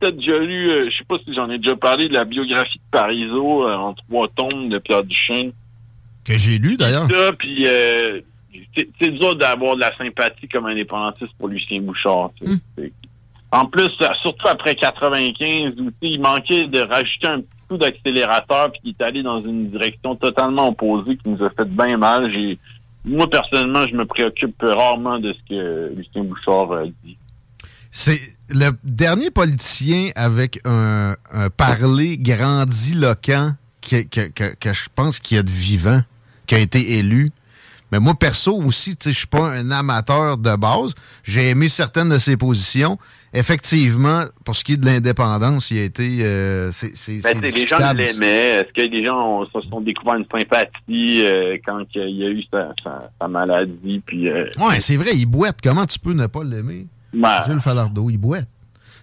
peut-être 0.00 0.16
déjà 0.16 0.38
lu, 0.38 0.70
euh, 0.70 0.90
je 0.90 0.96
sais 0.96 1.04
pas 1.04 1.16
si 1.24 1.34
j'en 1.34 1.50
ai 1.50 1.58
déjà 1.58 1.76
parlé, 1.76 2.08
de 2.08 2.14
la 2.14 2.24
biographie 2.24 2.78
de 2.78 2.90
Parizeau 2.90 3.68
euh, 3.68 3.74
en 3.74 3.94
trois 3.94 4.28
tomes 4.28 4.68
de 4.68 4.78
Pierre 4.78 5.04
Duchesne. 5.04 5.52
Que 6.24 6.36
j'ai 6.36 6.58
lu, 6.58 6.76
d'ailleurs. 6.76 7.08
puis 7.38 7.66
euh, 7.66 8.20
c'est 8.74 9.10
dur 9.10 9.36
d'avoir 9.36 9.76
de 9.76 9.80
la 9.80 9.96
sympathie 9.96 10.48
comme 10.48 10.66
indépendantiste 10.66 11.32
pour 11.38 11.48
Lucien 11.48 11.80
Bouchard. 11.80 12.30
Hmm. 12.40 12.56
En 13.52 13.66
plus, 13.66 13.90
surtout 14.22 14.48
après 14.48 14.74
95, 14.76 15.74
où 15.80 15.90
il 16.02 16.20
manquait 16.20 16.66
de 16.66 16.80
rajouter 16.80 17.26
un 17.26 17.40
petit 17.40 17.48
coup 17.68 17.76
d'accélérateur, 17.76 18.70
puis 18.70 18.80
il 18.84 18.90
est 18.90 19.02
allé 19.02 19.22
dans 19.22 19.38
une 19.38 19.70
direction 19.70 20.14
totalement 20.14 20.68
opposée 20.68 21.16
qui 21.16 21.30
nous 21.30 21.42
a 21.42 21.50
fait 21.50 21.68
bien 21.68 21.96
mal. 21.96 22.30
J'ai 22.32 22.58
moi, 23.04 23.28
personnellement, 23.28 23.86
je 23.88 23.96
me 23.96 24.04
préoccupe 24.04 24.60
rarement 24.60 25.18
de 25.18 25.32
ce 25.32 25.38
que 25.48 25.94
Lucien 25.96 26.22
Bouchard 26.22 26.72
a 26.72 26.84
dit. 26.84 27.16
C'est 27.90 28.20
le 28.52 28.70
dernier 28.84 29.30
politicien 29.30 30.10
avec 30.14 30.60
un, 30.64 31.16
un 31.32 31.50
parler 31.50 32.18
grandiloquent 32.18 33.52
que, 33.80 34.02
que, 34.02 34.28
que, 34.28 34.54
que 34.54 34.72
je 34.72 34.88
pense 34.94 35.18
qu'il 35.18 35.36
y 35.36 35.40
a 35.40 35.42
de 35.42 35.50
vivant, 35.50 36.00
qui 36.46 36.54
a 36.54 36.58
été 36.58 36.98
élu. 36.98 37.30
Mais 37.92 37.98
moi, 37.98 38.14
perso 38.14 38.56
aussi, 38.56 38.96
je 39.04 39.10
suis 39.10 39.26
pas 39.26 39.50
un 39.50 39.70
amateur 39.72 40.38
de 40.38 40.54
base. 40.56 40.94
J'ai 41.24 41.48
aimé 41.48 41.68
certaines 41.68 42.10
de 42.10 42.18
ses 42.18 42.36
positions. 42.36 42.98
Effectivement, 43.32 44.24
pour 44.44 44.54
ce 44.54 44.62
qui 44.62 44.74
est 44.74 44.76
de 44.76 44.86
l'indépendance, 44.86 45.72
il 45.72 45.78
a 45.78 45.82
été... 45.82 46.18
Euh, 46.20 46.70
c'est, 46.72 47.20
ben, 47.22 47.40
les 47.40 47.66
gens 47.66 47.92
l'aimaient. 47.92 48.60
Est-ce 48.60 48.72
que 48.72 48.88
les 48.88 49.04
gens 49.04 49.44
se 49.46 49.60
sont 49.68 49.80
découvert 49.80 50.14
une 50.14 50.26
sympathie 50.30 51.22
euh, 51.24 51.56
quand 51.64 51.84
il 51.94 52.22
a 52.22 52.28
eu 52.28 52.42
sa, 52.52 52.72
sa, 53.20 53.28
maladie? 53.28 54.00
Puis, 54.06 54.28
euh, 54.28 54.46
ouais, 54.58 54.78
c'est 54.78 54.96
vrai, 54.96 55.10
il 55.14 55.26
boite. 55.26 55.58
Comment 55.62 55.86
tu 55.86 55.98
peux 55.98 56.12
ne 56.12 56.26
pas 56.26 56.44
l'aimer? 56.44 56.86
Ben, 57.12 57.42
Jules 57.46 57.60
Falardeau, 57.60 58.10
il 58.10 58.18
boite. 58.18 58.48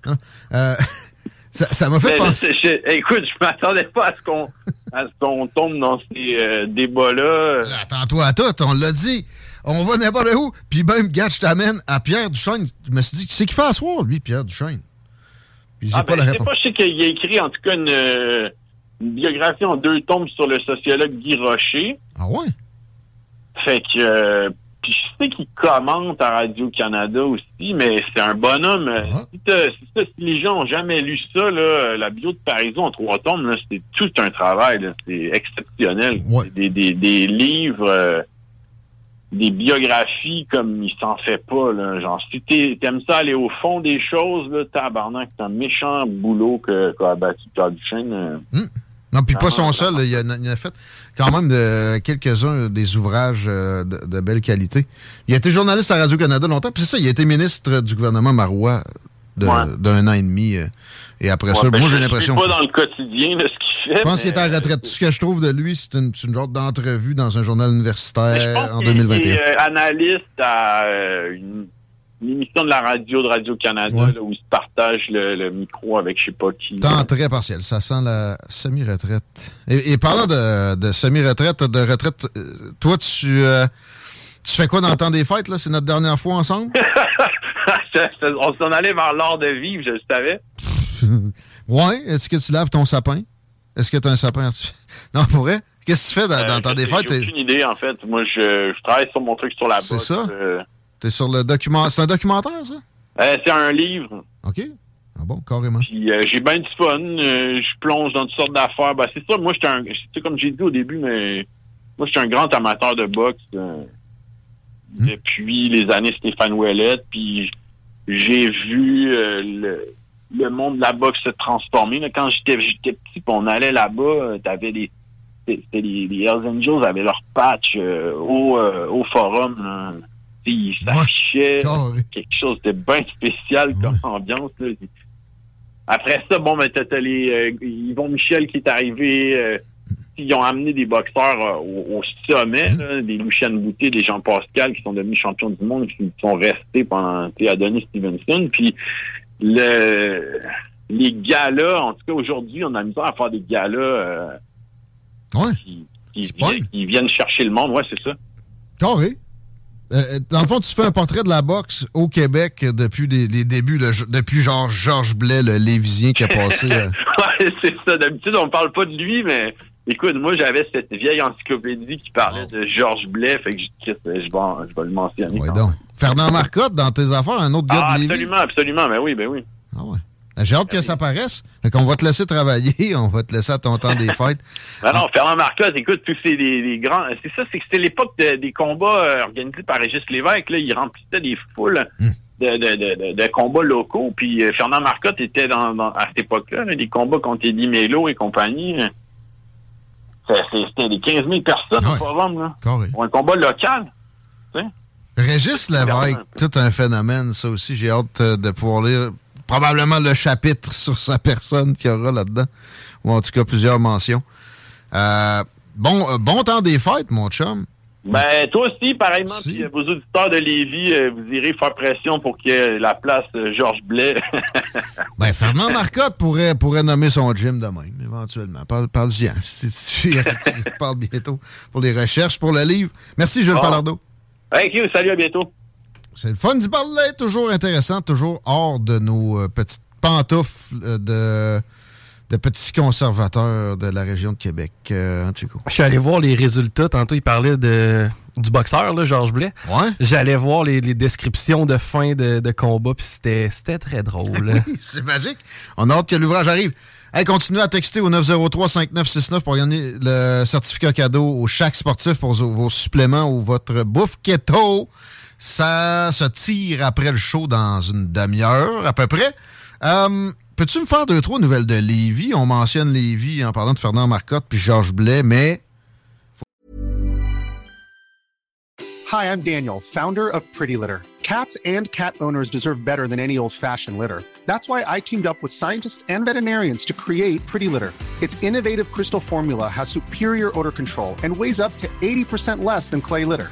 Hein? 0.06 0.18
Euh, 0.54 0.76
ça 1.52 1.90
m'a 1.90 2.00
fait 2.00 2.18
penser. 2.18 2.50
écoute, 2.86 3.24
je 3.24 3.46
m'attendais 3.46 3.84
pas 3.86 4.08
à 4.08 4.14
ce 4.16 5.10
qu'on 5.20 5.48
tombe 5.48 5.80
dans 5.80 6.00
ces 6.00 6.38
euh, 6.40 6.68
débats-là. 6.68 7.64
Attends-toi 7.82 8.26
à 8.26 8.34
tout, 8.34 8.44
on 8.62 8.74
l'a 8.74 8.92
dit. 8.92 9.26
On 9.64 9.84
va 9.84 9.98
n'importe 9.98 10.34
où. 10.36 10.52
Puis 10.70 10.84
même, 10.84 11.08
gars, 11.08 11.30
je 11.30 11.40
t'amène 11.40 11.82
à 11.88 12.00
Pierre 12.00 12.30
Duchesne. 12.30 12.68
Je 12.88 12.92
me 12.92 13.02
suis 13.02 13.18
dit, 13.18 13.28
c'est 13.30 13.46
qu'il 13.46 13.56
fait 13.56 13.64
à 13.64 13.74
soir, 13.74 14.04
lui, 14.04 14.20
Pierre 14.20 14.46
Duchesne? 14.46 14.82
Puis 15.80 15.90
j'ai 15.90 15.96
ah, 15.96 16.04
pas 16.04 16.16
ben, 16.16 16.26
la 16.26 16.32
réponse. 16.32 16.48
Pas, 16.48 16.54
je 16.54 16.62
sais 16.64 16.74
qu'il 16.74 17.04
a 17.04 17.06
écrit, 17.06 17.40
en 17.40 17.50
tout 17.50 17.62
cas, 17.62 17.74
une, 17.74 17.90
une, 19.02 19.16
biographie 19.16 19.66
en 19.66 19.76
deux 19.76 20.00
tomes 20.02 20.28
sur 20.30 20.48
le 20.48 20.60
sociologue 20.62 21.20
Guy 21.20 21.36
Rocher. 21.36 22.00
Ah 22.18 22.28
ouais? 22.28 22.48
Fait 23.66 23.82
que... 23.82 24.54
Puis 24.88 24.96
je 24.96 25.24
sais 25.24 25.30
qu'il 25.30 25.48
commente 25.54 26.22
à 26.22 26.30
Radio-Canada 26.30 27.22
aussi, 27.26 27.74
mais 27.74 27.98
c'est 28.16 28.22
un 28.22 28.36
bonhomme. 28.36 28.90
Ah. 28.90 29.26
Si, 29.34 30.06
les 30.18 30.40
gens 30.40 30.60
ont 30.62 30.66
jamais 30.66 31.02
lu 31.02 31.20
ça, 31.36 31.52
là, 31.52 31.98
la 31.98 32.10
bio 32.10 32.32
de 32.32 32.38
Parisot 32.46 32.84
en 32.84 32.92
trois 32.92 33.20
tomes, 33.20 33.52
c'est 33.70 33.82
tout 33.94 34.10
un 34.18 34.30
travail. 34.30 34.90
C'est 35.06 35.30
exceptionnel. 35.34 36.20
Des, 36.56 36.70
des, 36.70 36.94
des, 36.94 37.28
livres, 37.28 37.90
euh, 37.90 38.22
des 39.34 39.52
biographies 39.52 40.48
comme 40.50 40.82
il 40.82 40.94
s'en 41.02 41.18
fait 41.18 41.46
pas. 41.46 41.74
Là. 41.74 42.00
Genre, 42.00 42.22
si 42.32 42.42
t'aimes 42.80 43.02
ça 43.10 43.18
aller 43.18 43.34
au 43.34 43.50
fond 43.62 43.82
des 43.82 44.00
choses, 44.00 44.50
là, 44.50 44.64
tabarnak, 44.72 45.28
c'est 45.36 45.44
un 45.44 45.50
méchant 45.50 46.04
boulot 46.08 46.62
qu'a 46.66 47.16
battu 47.16 47.44
Pierre 47.54 47.72
Duchesne. 47.72 48.14
Euh. 48.14 48.38
Non, 49.14 49.24
puis 49.24 49.36
pas 49.36 49.50
son 49.50 49.72
seul. 49.72 49.94
Il, 50.06 50.16
a, 50.16 50.20
a, 50.20 50.56
fait 50.56 50.74
quand 51.18 51.32
même 51.32 51.48
de, 51.48 51.98
quelques-uns 52.00 52.70
des 52.70 52.98
ouvrages 52.98 53.46
euh, 53.48 53.84
de, 53.84 54.20
belle 54.20 54.42
qualité. 54.42 54.86
Il 55.28 55.34
a 55.34 55.38
été 55.38 55.50
journaliste 55.50 55.92
à 55.92 55.98
Radio-Canada 55.98 56.48
longtemps. 56.48 56.72
Puis 56.72 56.84
c'est 56.84 56.98
ça, 56.98 56.98
il 57.00 57.08
a 57.08 57.10
été 57.10 57.24
ministre 57.24 57.82
du 57.82 57.96
gouvernement 57.96 58.34
Marois 58.34 58.84
d'un 59.38 60.08
an 60.08 60.14
et 60.14 60.22
demi. 60.22 60.58
Euh, 60.58 60.66
et 61.22 61.30
après 61.30 61.54
ça, 61.54 61.70
ben, 61.70 61.80
moi, 61.80 61.90
j'ai 61.90 62.00
l'impression... 62.00 62.36
Je 62.36 62.40
suis 62.40 62.50
pas 62.50 62.56
dans 62.56 62.62
le 62.62 62.72
quotidien 62.72 63.36
de 63.36 63.46
ce 63.46 63.46
qu'il 63.46 63.94
fait. 63.94 63.98
Je 63.98 64.02
pense 64.02 64.22
qu'il 64.22 64.30
est 64.30 64.38
en 64.38 64.54
retraite. 64.54 64.82
Tout 64.82 64.90
ce 64.90 65.00
que 65.00 65.10
je 65.10 65.20
trouve 65.20 65.42
de 65.42 65.52
lui, 65.52 65.76
c'est 65.76 65.94
une, 65.94 66.12
une 66.24 66.34
genre 66.34 66.48
d'entrevue 66.48 67.16
dans 67.16 67.38
un 67.38 67.44
journal 67.44 67.72
universitaire 67.72 68.74
en 68.74 68.82
2021. 68.82 69.20
Il 69.20 69.32
est 69.32 69.40
euh, 69.40 69.54
analyste 69.60 70.26
à 70.40 70.84
une 71.32 71.68
émission 72.22 72.64
de 72.64 72.70
la 72.70 72.82
radio 72.82 73.22
de 73.22 73.28
Radio-Canada 73.28 74.14
où 74.22 74.32
ils 74.32 74.38
se 74.38 74.44
partagent 74.50 75.08
le, 75.10 75.50
micro 75.52 75.98
avec 75.98 76.20
je 76.20 76.26
sais 76.26 76.32
pas 76.32 76.52
qui. 76.52 76.76
Temps 76.76 77.04
très 77.06 77.30
partiel, 77.30 77.62
ça 77.62 77.80
sent 77.80 78.02
la 78.04 78.38
semi-retraite. 78.50 79.24
Et, 79.68 79.98
parlant 79.98 80.28
de, 80.28 80.92
semi-retraite, 80.92 81.64
de 81.64 81.80
retraite, 81.80 82.28
euh, 82.36 82.72
toi, 82.80 82.98
tu, 82.98 83.44
euh, 83.44 83.66
tu 84.44 84.54
fais 84.54 84.68
quoi 84.68 84.82
dans 84.82 84.90
le 84.90 84.98
temps 84.98 85.12
des 85.12 85.26
fêtes? 85.26 85.48
là? 85.48 85.58
C'est 85.58 85.70
notre 85.70 85.86
dernière 85.86 86.20
fois 86.20 86.36
ensemble? 86.36 86.72
On 88.24 88.54
s'en 88.54 88.72
allait 88.72 88.94
vers 88.94 89.14
l'art 89.14 89.38
de 89.38 89.48
vivre, 89.48 89.84
je 89.86 89.92
le 89.92 90.00
savais. 90.10 90.40
ouais, 91.68 91.98
est-ce 92.08 92.30
que 92.30 92.38
tu 92.38 92.52
laves 92.52 92.70
ton 92.70 92.86
sapin? 92.86 93.22
Est-ce 93.76 93.92
que 93.92 93.98
tu 93.98 94.08
as 94.08 94.12
un 94.12 94.16
sapin? 94.18 94.50
Non, 95.14 95.26
pour 95.26 95.42
vrai? 95.42 95.60
Qu'est-ce 95.86 96.14
que 96.14 96.20
tu 96.20 96.28
fais 96.28 96.28
dans, 96.28 96.56
le 96.56 96.62
temps 96.62 96.74
des 96.74 96.88
fêtes? 96.88 97.10
J'ai 97.10 97.20
aucune 97.20 97.38
idée, 97.38 97.64
en 97.64 97.76
fait. 97.76 98.04
Moi, 98.06 98.24
je, 98.26 98.74
travaille 98.84 99.10
sur 99.12 99.22
mon 99.22 99.36
truc 99.36 99.54
sur 99.54 99.68
la 99.68 99.76
boxe. 99.76 99.88
C'est 99.88 100.00
ça? 100.00 100.26
Euh, 100.30 100.62
T'es 101.00 101.10
sur 101.10 101.28
le 101.28 101.44
document. 101.44 101.90
C'est 101.90 102.02
un 102.02 102.08
documentaire, 102.08 102.66
ça? 102.66 102.76
Euh, 103.22 103.38
c'est 103.46 103.52
un 103.52 103.72
livre. 103.72 104.24
OK. 104.46 104.62
Ah 105.20 105.24
bon, 105.26 105.42
carrément. 105.48 105.80
Puis 105.80 106.12
euh, 106.12 106.22
j'ai 106.26 106.40
bien 106.40 106.60
du 106.60 106.70
fun. 106.78 107.00
Euh, 107.00 107.58
je 107.58 107.80
plonge 107.80 108.14
dans 108.14 108.22
toutes 108.22 108.36
sortes 108.36 108.54
d'affaires. 108.54 108.96
Ben, 108.96 109.06
c'est 109.14 109.24
ça, 109.30 109.38
moi, 109.38 109.54
j'étais 109.54 109.68
un. 109.68 109.84
C'est 110.14 110.22
comme 110.22 110.38
j'ai 110.38 110.52
dit 110.52 110.62
au 110.62 110.70
début, 110.70 110.98
mais 110.98 111.48
moi, 111.98 112.08
j'étais 112.08 112.20
un 112.20 112.28
grand 112.28 112.54
amateur 112.54 112.96
de 112.96 113.06
boxe 113.06 113.42
hmm. 113.54 113.86
depuis 115.00 115.70
les 115.70 115.92
années 115.92 116.14
Stéphane 116.18 116.54
Ouellet. 116.54 116.98
Puis 117.10 117.50
j'ai 118.08 118.50
vu 118.50 119.12
le, 119.12 119.94
le, 120.36 120.50
monde 120.50 120.78
de 120.78 120.82
la 120.82 120.94
boxe 120.94 121.20
se 121.24 121.30
transformer. 121.30 122.12
Quand 122.14 122.30
j'étais 122.30 122.58
petit, 122.94 123.24
on 123.28 123.48
allait 123.48 123.72
là-bas, 123.72 124.38
t'avais 124.44 124.72
des 124.72 124.92
c'était 125.48 125.80
les, 125.80 126.08
les 126.08 126.26
Hells 126.26 126.46
Angels 126.46 126.86
avaient 126.86 127.04
leur 127.04 127.22
patch 127.34 127.78
au, 127.78 128.60
au 128.60 129.04
forum. 129.06 129.56
Là 129.64 129.94
il 130.52 130.76
s'affichait 130.84 131.62
quelque 132.12 132.34
chose 132.34 132.62
de 132.64 132.72
bien 132.72 133.00
spécial 133.16 133.74
comme 133.82 134.00
ambiance. 134.04 134.52
Après 135.88 136.22
ça, 136.30 136.38
bon, 136.40 136.58
ben, 136.58 136.70
t'as 136.70 137.00
les 137.00 137.30
euh, 137.30 137.66
Yvon 137.66 138.10
Michel 138.10 138.48
qui 138.48 138.58
est 138.58 138.68
arrivé. 138.68 139.36
Euh, 139.36 139.58
ils 140.18 140.34
ont 140.34 140.42
amené 140.42 140.74
des 140.74 140.86
boxeurs 140.86 141.40
euh, 141.40 141.96
au, 141.96 142.02
sommet, 142.30 142.72
mm-hmm. 142.72 143.02
des 143.04 143.18
Lucien 143.18 143.52
Boutet, 143.52 143.90
des 143.90 144.02
Jean 144.02 144.20
Pascal 144.20 144.74
qui 144.74 144.82
sont 144.82 144.92
devenus 144.92 145.18
champions 145.18 145.50
du 145.50 145.64
monde, 145.64 145.88
qui 145.88 146.12
sont 146.20 146.36
restés 146.36 146.84
pendant 146.84 147.32
Adonis 147.48 147.88
Stevenson. 147.90 148.50
Puis 148.52 148.76
le 149.40 150.42
les 150.90 151.14
galas, 151.14 151.82
en 151.82 151.94
tout 151.94 152.06
cas 152.08 152.14
aujourd'hui, 152.14 152.64
on 152.64 152.74
a 152.76 152.84
mis 152.84 152.94
à 152.98 153.12
faire 153.12 153.30
des 153.30 153.42
galas 153.42 154.40
qui, 155.64 155.86
qui, 156.14 156.86
viennent 156.86 157.10
chercher 157.10 157.44
le 157.44 157.52
monde. 157.52 157.72
Ouais, 157.72 157.84
c'est 157.90 158.02
ça. 158.02 158.14
Carré. 158.80 159.18
Euh, 159.94 160.20
dans 160.30 160.42
le 160.42 160.48
fond, 160.48 160.60
tu 160.60 160.74
fais 160.74 160.84
un 160.84 160.92
portrait 160.92 161.24
de 161.24 161.30
la 161.30 161.42
boxe 161.42 161.88
au 161.94 162.08
Québec 162.08 162.66
depuis 162.74 163.08
les, 163.08 163.46
débuts, 163.46 163.80
depuis 164.10 164.42
genre 164.42 164.70
Georges 164.70 165.16
Blais, 165.16 165.44
le 165.44 165.58
Lévisien 165.58 166.12
qui 166.12 166.24
a 166.24 166.28
passé. 166.28 166.70
Euh. 166.72 166.90
ouais, 167.18 167.48
c'est 167.62 167.76
ça. 167.88 167.98
D'habitude, 167.98 168.36
on 168.36 168.50
parle 168.50 168.72
pas 168.72 168.86
de 168.86 168.96
lui, 168.96 169.24
mais 169.24 169.56
écoute, 169.88 170.16
moi, 170.16 170.34
j'avais 170.38 170.68
cette 170.74 170.92
vieille 170.92 171.22
encyclopédie 171.22 171.98
qui 171.98 172.12
parlait 172.12 172.48
de 172.48 172.68
Georges 172.68 173.08
Blais, 173.08 173.40
fait 173.44 173.52
que 173.52 173.60
je, 173.60 173.68
je, 173.86 173.92
vais, 174.10 174.22
je 174.28 174.76
vais 174.76 174.84
le 174.84 174.92
mentionner. 174.92 175.40
Ouais, 175.40 175.50
donc. 175.50 175.72
Fernand 175.96 176.32
Marcotte, 176.32 176.76
dans 176.76 176.92
tes 176.92 177.12
affaires, 177.12 177.42
un 177.42 177.54
autre 177.54 177.68
gars 177.68 177.88
ah, 177.90 177.96
de 177.96 178.02
Lévis? 178.02 178.12
Absolument, 178.12 178.38
absolument. 178.38 178.88
Ben 178.88 179.00
oui, 179.00 179.16
ben 179.16 179.28
oui. 179.28 179.44
Ah 179.76 179.84
ouais. 179.84 179.98
J'ai 180.44 180.56
hâte 180.56 180.70
que 180.70 180.82
ça 180.82 180.98
paraisse. 180.98 181.44
Fait 181.64 181.70
qu'on 181.70 181.86
va 181.86 181.96
te 181.96 182.06
laisser 182.06 182.26
travailler, 182.26 182.96
on 182.96 183.08
va 183.08 183.24
te 183.24 183.34
laisser 183.34 183.52
à 183.52 183.58
ton 183.58 183.78
temps 183.78 183.96
des 183.96 184.14
fêtes. 184.14 184.40
non, 184.84 184.94
non, 184.94 185.08
Fernand 185.14 185.36
Marcotte, 185.36 185.74
écoute, 185.76 186.02
tous 186.06 186.18
ces 186.24 186.36
des, 186.36 186.80
grands. 186.80 187.06
C'est 187.24 187.32
ça, 187.36 187.44
c'est 187.52 187.60
que 187.60 187.66
c'était 187.66 187.82
l'époque 187.82 188.14
des 188.18 188.52
combats 188.52 189.04
euh, 189.04 189.24
organisés 189.24 189.64
par 189.64 189.78
Régis 189.78 190.04
Lévesque. 190.10 190.50
Là, 190.50 190.58
il 190.58 190.74
remplissait 190.74 191.22
des 191.22 191.38
foules. 191.56 191.86
Hmm. 192.00 192.10
De, 192.40 192.46
de, 192.46 193.14
de, 193.14 193.28
combats 193.30 193.64
locaux. 193.64 194.14
Puis 194.16 194.44
euh, 194.44 194.52
Fernand 194.56 194.80
Marcotte 194.80 195.20
était 195.20 195.48
dans, 195.48 195.76
à 195.80 196.06
cette 196.10 196.20
époque-là, 196.26 196.66
des 196.66 196.88
combats 196.88 197.18
contre 197.18 197.48
Eddie 197.48 197.68
Mello 197.68 198.08
et 198.08 198.14
compagnie. 198.14 198.78
C'était 200.30 200.88
des 200.88 201.00
15 201.00 201.28
000 201.28 201.42
personnes 201.42 201.84
au 201.84 201.96
forum, 201.96 202.40
là. 202.40 202.56
Pour 202.92 203.04
un 203.04 203.08
combat 203.10 203.36
local. 203.36 203.92
Régis 205.18 205.72
Lévesque, 205.72 206.20
tout 206.38 206.52
un 206.56 206.70
phénomène, 206.70 207.34
ça 207.34 207.50
aussi. 207.50 207.76
J'ai 207.76 207.90
hâte 207.90 208.22
euh, 208.22 208.38
de 208.38 208.52
pouvoir 208.52 208.84
lire 208.84 209.12
probablement 209.48 210.00
le 210.00 210.14
chapitre 210.14 210.74
sur 210.74 210.98
sa 210.98 211.18
personne 211.18 211.76
qu'il 211.76 211.90
y 211.90 211.94
aura 211.94 212.12
là-dedans, 212.12 212.46
ou 213.04 213.12
en 213.12 213.22
tout 213.22 213.32
cas 213.32 213.44
plusieurs 213.44 213.80
mentions. 213.80 214.22
bon, 214.92 216.18
bon 216.20 216.44
temps 216.44 216.62
des 216.62 216.80
fêtes, 216.80 217.10
mon 217.10 217.30
chum. 217.30 217.66
Ben, 218.08 218.48
toi 218.50 218.68
aussi, 218.70 218.94
pareillement, 218.94 219.36
puis 219.44 219.64
vos 219.66 219.82
auditeurs 219.82 220.30
de 220.30 220.38
Lévis, 220.38 220.94
vous 221.10 221.34
irez 221.34 221.54
faire 221.54 221.76
pression 221.76 222.20
pour 222.20 222.38
qu'il 222.38 222.52
y 222.52 222.54
ait 222.54 222.80
la 222.80 222.94
place 222.94 223.26
Georges 223.58 223.82
Blais. 223.84 224.16
ben, 225.18 225.34
Fernand 225.34 225.70
Marcotte 225.72 226.18
pourrait, 226.18 226.56
pourrait 226.56 226.84
nommer 226.84 227.10
son 227.10 227.34
gym 227.34 227.60
de 227.60 227.68
même, 227.68 228.00
éventuellement. 228.02 228.64
Parle, 228.66 228.88
parle-y, 228.88 229.30
si 229.42 230.02
tu, 230.02 230.18
parles 230.80 230.98
bientôt 230.98 231.40
pour 231.72 231.82
les 231.82 231.92
recherches, 231.92 232.40
pour 232.40 232.54
le 232.54 232.64
livre. 232.64 232.92
Merci, 233.18 233.44
Jules 233.44 233.60
Falardeau. 233.60 234.00
Thank 234.52 234.74
you, 234.74 234.86
salut, 234.94 235.12
à 235.12 235.16
bientôt. 235.16 235.52
C'est 236.18 236.30
le 236.30 236.36
fun 236.36 236.56
du 236.56 236.68
parler, 236.68 237.14
toujours 237.18 237.52
intéressant, 237.52 238.02
toujours 238.02 238.42
hors 238.44 238.80
de 238.80 238.98
nos 238.98 239.48
petites 239.50 239.84
pantoufles 240.02 241.00
de 241.00 241.62
de 242.30 242.38
petits 242.38 242.74
conservateurs 242.74 243.78
de 243.78 243.88
la 243.88 244.04
région 244.04 244.34
de 244.34 244.38
Québec. 244.38 244.72
Euh, 244.92 245.32
Je 245.68 245.74
suis 245.74 245.84
allé 245.84 245.98
voir 245.98 246.20
les 246.20 246.36
résultats. 246.36 246.90
Tantôt, 246.90 247.16
il 247.16 247.22
parlait 247.22 247.56
de, 247.56 248.08
du 248.36 248.52
boxeur, 248.52 248.94
là, 248.94 249.06
Georges 249.06 249.32
Blais. 249.32 249.54
Ouais. 249.70 249.90
J'allais 250.00 250.36
voir 250.36 250.64
les, 250.64 250.82
descriptions 250.82 251.66
de 251.66 251.78
fin 251.78 252.16
de, 252.16 252.52
combat, 252.52 252.94
puis 252.94 253.06
c'était 253.06 253.80
très 253.80 254.04
drôle. 254.04 254.62
oui, 254.68 254.78
c'est 254.82 255.04
magique. 255.04 255.38
On 255.78 255.90
a 255.90 255.96
hâte 255.96 256.10
que 256.10 256.16
l'ouvrage 256.16 256.48
arrive. 256.48 256.74
Hey, 257.14 257.24
continuez 257.24 257.62
à 257.62 257.70
texter 257.70 258.02
au 258.02 258.10
903-5969 258.10 259.40
pour 259.40 259.56
gagner 259.56 259.94
le 260.02 260.44
certificat 260.46 260.92
cadeau 260.92 261.26
au 261.26 261.48
chaque 261.48 261.76
sportif 261.76 262.16
pour 262.16 262.34
vos, 262.34 262.70
suppléments 262.70 263.32
ou 263.32 263.42
votre 263.42 263.84
bouffe 263.84 264.18
keto. 264.22 264.90
Ça 265.40 266.10
se 266.12 266.24
tire 266.26 266.86
après 266.86 267.12
le 267.12 267.18
show 267.18 267.48
dans 267.48 267.82
une 267.82 268.12
demi-heure 268.12 268.86
à 268.86 268.94
peu 268.94 269.08
près. 269.08 269.36
Euh, 269.84 270.32
Peux-tu 270.58 270.80
me 270.80 270.88
faire 270.88 271.06
deux, 271.06 271.22
trois 271.22 271.38
nouvelles 271.38 271.68
de? 271.68 272.34
On 272.34 272.48
mentionne 272.48 272.92
Lévi 272.92 273.46
en 273.46 273.52
parlant 273.52 273.76
de 273.76 273.80
Fernand 273.80 274.08
Marcotte 274.08 274.46
puis 274.50 274.58
Georges 274.58 274.92
Blais, 274.92 275.22
mais... 275.22 275.62
Hi, 279.12 279.32
I'm 279.32 279.42
Daniel, 279.42 279.80
founder 279.80 280.28
of 280.28 280.42
Pretty 280.54 280.76
Litter. 280.76 281.02
Cats 281.22 281.58
and 281.64 281.92
cat 281.92 282.16
owners 282.22 282.50
deserve 282.50 282.84
better 282.84 283.08
than 283.08 283.20
any 283.20 283.38
old-fashioned 283.38 284.00
litter. 284.00 284.24
That's 284.48 284.68
why 284.68 284.84
I 284.88 285.00
teamed 285.00 285.28
up 285.28 285.38
with 285.44 285.52
scientists 285.52 286.04
and 286.10 286.26
veterinarians 286.26 286.84
to 286.86 286.94
create 286.94 287.46
Pretty 287.46 287.68
Litter. 287.68 287.94
Its 288.24 288.42
innovative 288.42 288.92
crystal 288.92 289.20
formula 289.20 289.68
has 289.68 289.90
superior 289.90 290.52
odor 290.58 290.72
control 290.72 291.16
and 291.24 291.38
weighs 291.38 291.60
up 291.60 291.72
to 291.78 291.88
80% 292.02 292.64
less 292.64 292.90
than 292.90 293.00
clay 293.00 293.26
litter. 293.26 293.52